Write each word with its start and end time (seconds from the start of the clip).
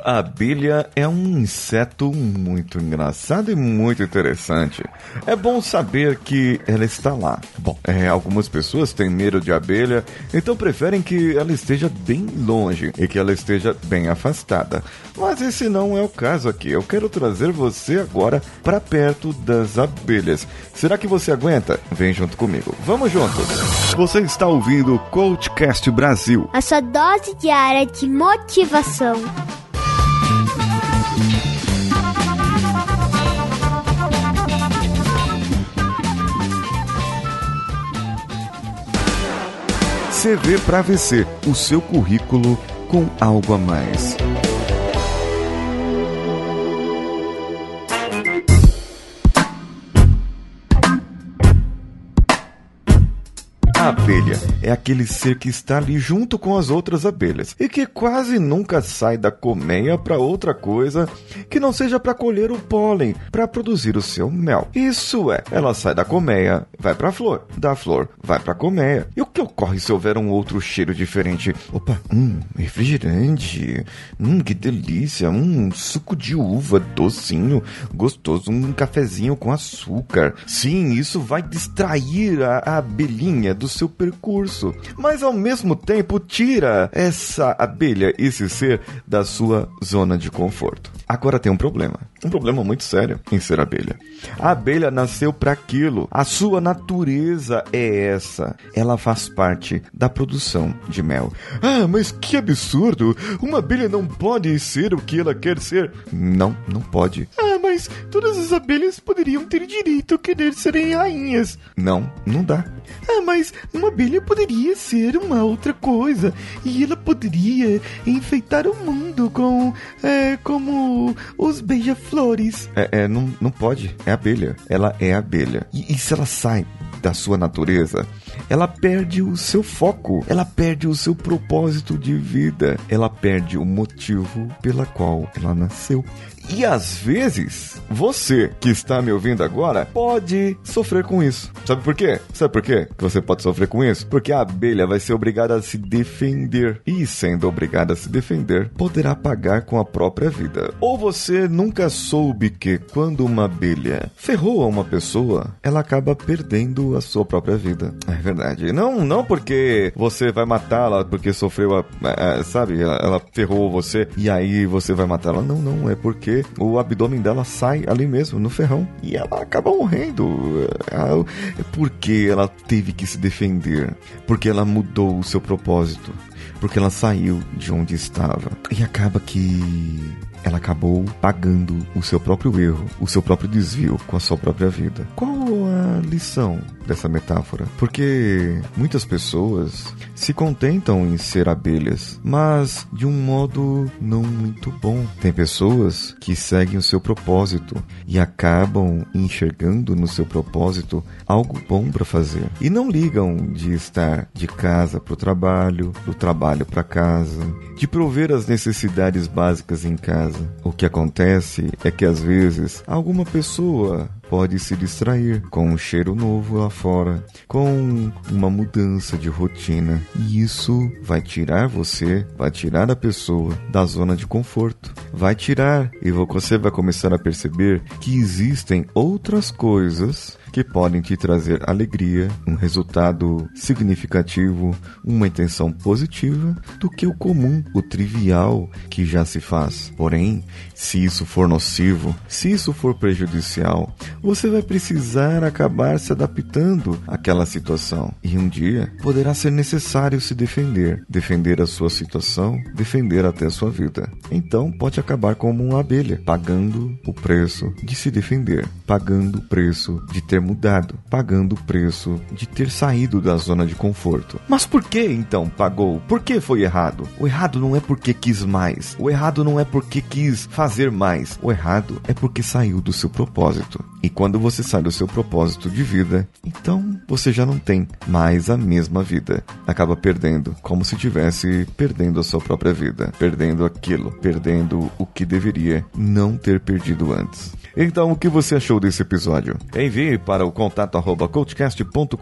A 0.00 0.18
abelha 0.18 0.88
é 0.94 1.06
um 1.08 1.38
inseto 1.38 2.12
muito 2.12 2.78
engraçado 2.78 3.50
e 3.50 3.56
muito 3.56 4.02
interessante. 4.02 4.82
É 5.26 5.34
bom 5.34 5.60
saber 5.60 6.18
que 6.18 6.60
ela 6.66 6.84
está 6.84 7.12
lá. 7.12 7.40
Bom, 7.58 7.76
é, 7.82 8.06
algumas 8.06 8.48
pessoas 8.48 8.92
têm 8.92 9.10
medo 9.10 9.40
de 9.40 9.52
abelha, 9.52 10.04
então 10.32 10.56
preferem 10.56 11.02
que 11.02 11.36
ela 11.36 11.52
esteja 11.52 11.90
bem 12.06 12.26
longe 12.36 12.92
e 12.96 13.08
que 13.08 13.18
ela 13.18 13.32
esteja 13.32 13.76
bem 13.84 14.08
afastada. 14.08 14.82
Mas 15.16 15.40
esse 15.40 15.68
não 15.68 15.96
é 15.96 16.02
o 16.02 16.08
caso 16.08 16.48
aqui. 16.48 16.70
Eu 16.70 16.82
quero 16.82 17.08
trazer 17.08 17.50
você 17.50 17.98
agora 17.98 18.40
para 18.62 18.80
perto 18.80 19.32
das 19.32 19.78
abelhas. 19.78 20.46
Será 20.74 20.96
que 20.96 21.08
você 21.08 21.32
aguenta? 21.32 21.80
Vem 21.90 22.12
junto 22.12 22.36
comigo. 22.36 22.74
Vamos 22.86 23.10
juntos. 23.10 23.46
Você 23.96 24.20
está 24.20 24.46
ouvindo 24.46 24.94
o 24.94 24.98
Coachcast 24.98 25.90
Brasil. 25.90 26.48
A 26.52 26.60
sua 26.60 26.80
dose 26.80 27.34
diária 27.40 27.84
de 27.84 28.08
motivação. 28.08 29.16
CV 40.28 40.58
para 40.66 40.82
VC, 40.82 41.26
o 41.46 41.54
seu 41.54 41.80
currículo 41.80 42.58
com 42.90 43.08
algo 43.18 43.54
a 43.54 43.58
mais. 43.58 44.14
A 53.78 53.88
abelha 53.88 54.38
é 54.60 54.70
aquele 54.70 55.06
ser 55.06 55.38
que 55.38 55.48
está 55.48 55.78
ali 55.78 55.98
junto 55.98 56.38
com 56.38 56.58
as 56.58 56.68
outras 56.68 57.06
abelhas 57.06 57.54
e 57.58 57.68
que 57.68 57.86
quase 57.86 58.38
nunca 58.38 58.82
sai 58.82 59.16
da 59.16 59.30
colmeia 59.30 59.96
para 59.96 60.18
outra 60.18 60.52
coisa 60.52 61.08
que 61.48 61.60
não 61.60 61.72
seja 61.72 62.00
para 62.00 62.12
colher 62.12 62.50
o 62.50 62.58
pólen 62.58 63.14
para 63.30 63.46
produzir 63.48 63.96
o 63.96 64.02
seu 64.02 64.28
mel. 64.30 64.66
Isso 64.74 65.30
é, 65.30 65.44
ela 65.50 65.72
sai 65.74 65.94
da 65.94 66.04
colmeia, 66.04 66.66
vai 66.76 66.94
para 66.94 67.10
a 67.10 67.12
flor, 67.12 67.46
da 67.56 67.76
flor 67.76 68.08
vai 68.20 68.40
para 68.40 68.52
a 68.52 68.56
colmeia. 68.56 69.06
E 69.16 69.22
o 69.22 69.26
que 69.38 69.42
ocorre 69.42 69.78
se 69.78 69.92
houver 69.92 70.18
um 70.18 70.30
outro 70.30 70.60
cheiro 70.60 70.92
diferente? 70.92 71.54
Opa, 71.72 72.00
hum, 72.12 72.40
refrigerante, 72.56 73.84
hum, 74.18 74.40
que 74.40 74.52
delícia, 74.52 75.30
hum, 75.30 75.70
suco 75.70 76.16
de 76.16 76.34
uva 76.34 76.80
docinho, 76.80 77.62
gostoso, 77.94 78.50
um 78.50 78.72
cafezinho 78.72 79.36
com 79.36 79.52
açúcar. 79.52 80.34
Sim, 80.44 80.90
isso 80.90 81.20
vai 81.20 81.40
distrair 81.40 82.42
a, 82.42 82.58
a 82.58 82.78
abelhinha 82.78 83.54
do 83.54 83.68
seu 83.68 83.88
percurso, 83.88 84.74
mas 84.96 85.22
ao 85.22 85.32
mesmo 85.32 85.76
tempo 85.76 86.18
tira 86.18 86.90
essa 86.92 87.54
abelha, 87.56 88.12
esse 88.18 88.48
ser, 88.48 88.80
da 89.06 89.24
sua 89.24 89.68
zona 89.84 90.18
de 90.18 90.32
conforto. 90.32 90.90
Agora 91.08 91.38
tem 91.38 91.50
um 91.50 91.56
problema, 91.56 92.00
um 92.24 92.28
problema 92.28 92.64
muito 92.64 92.82
sério 92.82 93.20
em 93.30 93.38
ser 93.38 93.60
abelha. 93.60 93.96
A 94.38 94.50
abelha 94.50 94.90
nasceu 94.90 95.32
para 95.32 95.52
aquilo, 95.52 96.08
a 96.10 96.24
sua 96.24 96.60
natureza 96.60 97.62
é 97.72 98.06
essa. 98.08 98.56
Ela 98.74 98.98
faz 98.98 99.27
parte 99.28 99.82
da 99.92 100.08
produção 100.08 100.74
de 100.88 101.02
mel. 101.02 101.32
Ah, 101.62 101.86
mas 101.86 102.10
que 102.10 102.36
absurdo! 102.36 103.16
Uma 103.40 103.58
abelha 103.58 103.88
não 103.88 104.06
pode 104.06 104.58
ser 104.58 104.94
o 104.94 104.98
que 104.98 105.20
ela 105.20 105.34
quer 105.34 105.58
ser. 105.58 105.92
Não, 106.12 106.56
não 106.66 106.80
pode. 106.80 107.28
Ah, 107.38 107.58
mas 107.62 107.88
todas 108.10 108.38
as 108.38 108.52
abelhas 108.52 108.98
poderiam 108.98 109.44
ter 109.44 109.66
direito 109.66 110.14
a 110.14 110.18
querer 110.18 110.54
serem 110.54 110.94
rainhas. 110.94 111.58
Não, 111.76 112.10
não 112.26 112.42
dá. 112.42 112.64
Ah, 113.08 113.22
mas 113.22 113.52
uma 113.72 113.88
abelha 113.88 114.20
poderia 114.20 114.74
ser 114.76 115.16
uma 115.16 115.42
outra 115.42 115.72
coisa 115.72 116.32
e 116.64 116.84
ela 116.84 116.96
poderia 116.96 117.80
enfeitar 118.06 118.66
o 118.66 118.74
mundo 118.74 119.30
com, 119.30 119.72
é, 120.02 120.36
como 120.42 121.14
os 121.36 121.60
beija-flores. 121.60 122.68
É, 122.74 123.02
é, 123.02 123.08
não, 123.08 123.32
não 123.40 123.50
pode. 123.50 123.94
É 124.06 124.12
abelha. 124.12 124.56
Ela 124.68 124.94
é 125.00 125.14
abelha. 125.14 125.66
E, 125.72 125.92
e 125.92 125.98
se 125.98 126.12
ela 126.14 126.26
sai 126.26 126.66
da 127.00 127.14
sua 127.14 127.36
natureza, 127.36 128.06
ela 128.48 128.68
perde 128.68 129.22
o 129.22 129.36
seu 129.36 129.62
foco, 129.62 130.24
ela 130.28 130.44
perde 130.44 130.86
o 130.86 130.94
seu 130.94 131.14
propósito 131.14 131.96
de 131.96 132.14
vida, 132.14 132.76
ela 132.88 133.08
perde 133.08 133.58
o 133.58 133.64
motivo 133.64 134.48
pela 134.62 134.86
qual 134.86 135.30
ela 135.36 135.54
nasceu. 135.54 136.04
E 136.50 136.64
às 136.64 136.96
vezes, 136.96 137.80
você 137.90 138.50
que 138.58 138.70
está 138.70 139.02
me 139.02 139.12
ouvindo 139.12 139.44
agora 139.44 139.84
pode 139.84 140.56
sofrer 140.64 141.04
com 141.04 141.22
isso. 141.22 141.52
Sabe 141.66 141.82
por 141.82 141.94
quê? 141.94 142.18
Sabe 142.32 142.52
por 142.52 142.62
quê 142.62 142.88
que 142.96 143.04
você 143.04 143.20
pode 143.20 143.42
sofrer 143.42 143.68
com 143.68 143.84
isso? 143.84 144.06
Porque 144.06 144.32
a 144.32 144.40
abelha 144.40 144.86
vai 144.86 144.98
ser 144.98 145.12
obrigada 145.12 145.54
a 145.54 145.62
se 145.62 145.76
defender. 145.76 146.80
E 146.86 147.06
sendo 147.06 147.46
obrigada 147.46 147.92
a 147.92 147.96
se 147.96 148.08
defender, 148.08 148.70
poderá 148.70 149.14
pagar 149.14 149.62
com 149.62 149.78
a 149.78 149.84
própria 149.84 150.30
vida. 150.30 150.72
Ou 150.80 150.96
você 150.96 151.46
nunca 151.46 151.90
soube 151.90 152.48
que 152.50 152.78
quando 152.78 153.26
uma 153.26 153.44
abelha 153.44 154.10
ferrou 154.16 154.62
a 154.62 154.66
uma 154.66 154.84
pessoa, 154.84 155.54
ela 155.62 155.80
acaba 155.80 156.16
perdendo 156.16 156.87
a 156.96 157.00
sua 157.00 157.24
própria 157.24 157.56
vida. 157.56 157.94
É 158.06 158.12
verdade. 158.12 158.72
Não, 158.72 159.04
não 159.04 159.24
porque 159.24 159.92
você 159.96 160.32
vai 160.32 160.44
matá-la 160.44 161.04
porque 161.04 161.32
sofreu 161.32 161.76
a, 161.76 161.84
a, 162.02 162.32
a 162.34 162.44
sabe, 162.44 162.80
ela, 162.80 162.96
ela 162.96 163.22
ferrou 163.32 163.70
você 163.70 164.08
e 164.16 164.28
aí 164.30 164.66
você 164.66 164.92
vai 164.92 165.06
matá-la. 165.06 165.42
Não, 165.42 165.56
não, 165.56 165.90
é 165.90 165.94
porque 165.94 166.44
o 166.58 166.78
abdômen 166.78 167.20
dela 167.20 167.44
sai 167.44 167.84
ali 167.86 168.06
mesmo, 168.06 168.38
no 168.38 168.50
ferrão. 168.50 168.86
E 169.02 169.16
ela 169.16 169.42
acaba 169.42 169.70
morrendo. 169.70 170.68
É 170.90 171.62
porque 171.72 172.28
ela 172.30 172.48
teve 172.48 172.92
que 172.92 173.06
se 173.06 173.18
defender. 173.18 173.94
Porque 174.26 174.48
ela 174.48 174.64
mudou 174.64 175.18
o 175.18 175.24
seu 175.24 175.40
propósito. 175.40 176.12
Porque 176.60 176.78
ela 176.78 176.90
saiu 176.90 177.40
de 177.56 177.72
onde 177.72 177.94
estava. 177.94 178.50
E 178.70 178.82
acaba 178.82 179.20
que 179.20 179.62
ela 180.44 180.58
acabou 180.58 181.04
pagando 181.20 181.86
o 181.94 182.02
seu 182.02 182.20
próprio 182.20 182.60
erro, 182.60 182.84
o 183.00 183.06
seu 183.06 183.22
próprio 183.22 183.48
desvio 183.48 183.98
com 184.06 184.16
a 184.16 184.20
sua 184.20 184.36
própria 184.36 184.68
vida. 184.68 185.06
Qual 185.14 185.30
a 185.30 186.00
lição 186.06 186.60
dessa 186.86 187.08
metáfora? 187.08 187.66
Porque 187.78 188.60
muitas 188.76 189.04
pessoas 189.04 189.94
se 190.14 190.32
contentam 190.32 191.06
em 191.06 191.16
ser 191.16 191.48
abelhas, 191.48 192.20
mas 192.22 192.86
de 192.92 193.06
um 193.06 193.12
modo 193.12 193.90
não 194.00 194.22
muito 194.22 194.70
bom. 194.70 195.06
Tem 195.20 195.32
pessoas 195.32 196.16
que 196.20 196.34
seguem 196.34 196.78
o 196.78 196.82
seu 196.82 197.00
propósito 197.00 197.82
e 198.06 198.18
acabam 198.18 199.04
enxergando 199.14 199.94
no 199.94 200.06
seu 200.06 200.26
propósito 200.26 201.02
algo 201.26 201.60
bom 201.68 201.90
para 201.90 202.04
fazer 202.04 202.48
e 202.60 202.70
não 202.70 202.90
ligam 202.90 203.36
de 203.36 203.72
estar 203.72 204.28
de 204.32 204.46
casa 204.46 205.00
para 205.00 205.14
o 205.14 205.16
trabalho, 205.16 205.92
do 206.04 206.14
trabalho 206.14 206.66
para 206.66 206.82
casa, 206.82 207.40
de 207.76 207.86
prover 207.86 208.32
as 208.32 208.46
necessidades 208.46 209.26
básicas 209.26 209.84
em 209.84 209.96
casa. 210.28 210.48
O 210.62 210.72
que 210.72 210.86
acontece 210.86 211.70
é 211.82 211.90
que 211.90 212.04
às 212.04 212.20
vezes 212.20 212.82
alguma 212.86 213.24
pessoa 213.24 214.08
pode 214.28 214.58
se 214.58 214.76
distrair 214.76 215.40
com 215.48 215.70
um 215.70 215.78
cheiro 215.78 216.14
novo 216.14 216.58
lá 216.58 216.68
fora, 216.68 217.24
com 217.46 218.12
uma 218.30 218.50
mudança 218.50 219.16
de 219.16 219.28
rotina, 219.28 220.02
e 220.14 220.42
isso 220.42 220.90
vai 221.02 221.22
tirar 221.22 221.66
você, 221.66 222.26
vai 222.36 222.50
tirar 222.50 222.90
a 222.90 222.96
pessoa 222.96 223.58
da 223.70 223.84
zona 223.86 224.14
de 224.14 224.26
conforto, 224.26 224.92
vai 225.12 225.34
tirar 225.34 225.90
e 226.02 226.10
você 226.10 226.58
vai 226.58 226.70
começar 226.70 227.12
a 227.12 227.18
perceber 227.18 227.82
que 228.00 228.16
existem 228.18 228.84
outras 228.94 229.50
coisas 229.50 230.36
que 230.58 230.64
podem 230.64 231.00
te 231.00 231.16
trazer 231.16 231.62
alegria, 231.70 232.26
um 232.44 232.56
resultado 232.56 233.48
significativo, 233.54 234.76
uma 235.04 235.28
intenção 235.28 235.70
positiva 235.70 236.56
do 236.80 236.90
que 236.90 237.06
o 237.06 237.14
comum, 237.14 237.62
o 237.72 237.80
trivial 237.80 238.68
que 238.90 239.04
já 239.04 239.24
se 239.24 239.40
faz. 239.40 239.92
Porém, 239.96 240.42
se 240.74 241.04
isso 241.04 241.24
for 241.24 241.48
nocivo, 241.48 242.12
se 242.26 242.50
isso 242.50 242.72
for 242.72 242.98
prejudicial, 242.98 243.94
você 244.20 244.50
vai 244.50 244.60
precisar 244.60 245.44
acabar 245.44 245.96
se 246.00 246.10
adaptando 246.10 246.98
àquela 247.06 247.46
situação. 247.46 248.12
E 248.20 248.36
um 248.36 248.48
dia 248.48 248.92
poderá 249.00 249.34
ser 249.34 249.52
necessário 249.52 250.20
se 250.20 250.34
defender, 250.34 251.04
defender 251.08 251.62
a 251.62 251.66
sua 251.68 251.88
situação, 251.88 252.60
defender 252.74 253.24
até 253.24 253.46
a 253.46 253.50
sua 253.50 253.70
vida. 253.70 254.10
Então 254.28 254.72
pode 254.72 254.98
acabar 254.98 255.36
como 255.36 255.62
uma 255.62 255.78
abelha, 255.78 256.20
pagando 256.26 256.98
o 257.06 257.12
preço 257.12 257.72
de 257.80 257.94
se 257.94 258.10
defender, 258.10 258.68
pagando 258.84 259.38
o 259.38 259.42
preço 259.42 260.04
de 260.12 260.20
ter 260.20 260.40
mudado, 260.48 260.94
pagando 261.10 261.54
o 261.54 261.62
preço 261.64 262.18
de 262.32 262.48
ter 262.48 262.70
saído 262.70 263.20
da 263.20 263.36
zona 263.36 263.66
de 263.66 263.74
conforto. 263.74 264.40
Mas 264.48 264.64
por 264.64 264.82
que 264.82 265.04
então 265.04 265.48
pagou? 265.48 266.00
Por 266.08 266.20
que 266.20 266.40
foi 266.40 266.62
errado? 266.62 267.06
O 267.18 267.26
errado 267.26 267.60
não 267.60 267.76
é 267.76 267.80
porque 267.80 268.14
quis 268.14 268.42
mais. 268.42 268.96
O 268.98 269.10
errado 269.10 269.44
não 269.44 269.60
é 269.60 269.64
porque 269.64 270.00
quis 270.00 270.46
fazer 270.50 270.90
mais. 270.90 271.38
O 271.42 271.52
errado 271.52 272.00
é 272.08 272.14
porque 272.14 272.42
saiu 272.42 272.80
do 272.80 272.92
seu 272.92 273.10
propósito. 273.10 273.84
E 274.02 274.08
quando 274.08 274.38
você 274.38 274.62
sai 274.62 274.82
do 274.82 274.92
seu 274.92 275.06
propósito 275.06 275.68
de 275.68 275.82
vida, 275.82 276.26
então 276.44 276.98
você 277.06 277.30
já 277.30 277.44
não 277.44 277.58
tem 277.58 277.86
mais 278.06 278.48
a 278.48 278.56
mesma 278.56 279.02
vida. 279.02 279.44
Acaba 279.66 279.96
perdendo, 279.96 280.56
como 280.62 280.84
se 280.84 280.96
tivesse 280.96 281.66
perdendo 281.76 282.20
a 282.20 282.24
sua 282.24 282.40
própria 282.40 282.72
vida, 282.72 283.12
perdendo 283.18 283.64
aquilo, 283.64 284.12
perdendo 284.22 284.90
o 284.98 285.04
que 285.04 285.26
deveria 285.26 285.84
não 285.94 286.36
ter 286.36 286.60
perdido 286.60 287.12
antes. 287.12 287.52
Então, 287.80 288.10
o 288.10 288.16
que 288.16 288.28
você 288.28 288.56
achou 288.56 288.80
desse 288.80 289.02
episódio? 289.02 289.56
Envie 289.72 290.18
para 290.18 290.44
o 290.44 290.50
contato 290.50 290.98
arroba 290.98 291.28
coachcast.com.br 291.28 292.18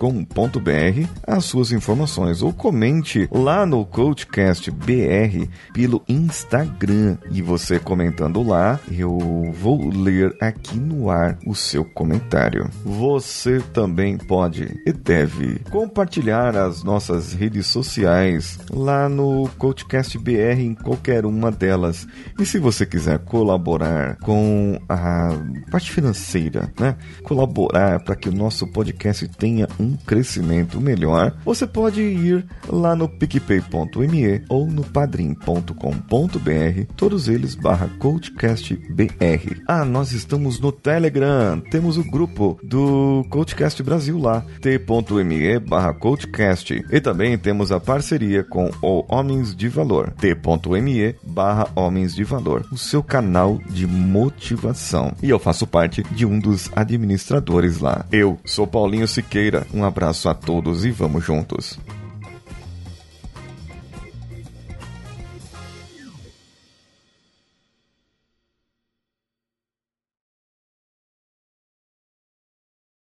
as 1.27 1.45
suas 1.47 1.73
informações 1.73 2.43
ou 2.43 2.53
comente 2.53 3.27
lá 3.33 3.65
no 3.65 3.87
Coachcast 3.87 4.71
BR 4.71 5.49
pelo 5.73 6.03
Instagram. 6.07 7.17
E 7.31 7.41
você 7.41 7.79
comentando 7.79 8.43
lá, 8.43 8.79
eu 8.93 9.19
vou 9.55 9.89
ler 9.89 10.37
aqui 10.43 10.79
no 10.79 11.09
ar 11.09 11.39
o 11.47 11.55
seu 11.55 11.87
comentário. 11.87 12.69
Você 12.85 13.59
também 13.73 14.19
pode 14.19 14.79
e 14.85 14.93
deve 14.93 15.61
compartilhar 15.71 16.55
as 16.55 16.85
nossas 16.85 17.33
redes 17.33 17.67
sociais 17.67 18.59
lá 18.71 19.09
no 19.09 19.49
Coachcast 19.57 20.19
BR 20.19 20.61
em 20.61 20.75
qualquer 20.75 21.25
uma 21.25 21.51
delas. 21.51 22.07
E 22.39 22.45
se 22.45 22.59
você 22.59 22.85
quiser 22.85 23.21
colaborar 23.21 24.19
com 24.19 24.79
a 24.87 25.46
parte 25.71 25.91
financeira, 25.91 26.73
né? 26.79 26.97
Colaborar 27.23 28.01
para 28.01 28.17
que 28.17 28.29
o 28.29 28.35
nosso 28.35 28.67
podcast 28.67 29.29
tenha 29.29 29.69
um 29.79 29.97
crescimento 29.97 30.81
melhor, 30.81 31.37
você 31.45 31.67
pode 31.67 32.01
ir 32.01 32.45
lá 32.69 32.95
no 32.95 33.09
picpay.me 33.09 34.45
ou 34.49 34.67
no 34.67 34.85
padrim.com.br, 34.85 35.73
todos 36.97 37.29
eles 37.29 37.55
barra 37.55 37.89
coachcastbr. 37.99 39.63
Ah, 39.67 39.85
nós 39.85 40.13
estamos 40.13 40.61
no 40.61 40.73
Telegram, 40.73 41.61
temos 41.71 41.97
o 41.97 42.05
grupo 42.05 42.59
do 42.63 43.25
Coachcast 43.31 43.83
Brasil 43.83 44.19
lá, 44.19 44.45
t.me 44.61 45.59
barra 45.61 45.95
coachcast. 45.95 46.85
E 46.91 47.01
também 47.01 47.37
temos 47.39 47.73
a 47.73 47.81
parceria 47.81 48.45
com 48.45 48.71
o 48.83 49.05
Homens 49.09 49.55
de 49.55 49.69
Valor, 49.69 50.13
t.me 50.13 51.15
barra 51.23 51.69
Homens 51.75 52.15
de 52.15 52.25
Valor, 52.25 52.67
o 52.73 52.79
seu 52.79 53.03
canal 53.03 53.59
de 53.71 53.87
motivação. 53.87 55.13
E 55.23 55.33
eu 55.37 55.41
faço 55.41 55.67
parte 55.67 56.03
de 56.11 56.27
um 56.27 56.39
dos 56.39 56.71
administradores 56.75 57.79
lá. 57.79 58.05
Eu 58.11 58.39
sou 58.45 58.67
Paulinho 58.67 59.07
Siqueira. 59.07 59.67
Um 59.73 59.85
abraço 59.85 60.29
a 60.29 60.35
todos 60.35 60.85
e 60.85 60.91
vamos 60.91 61.25
juntos. 61.25 61.79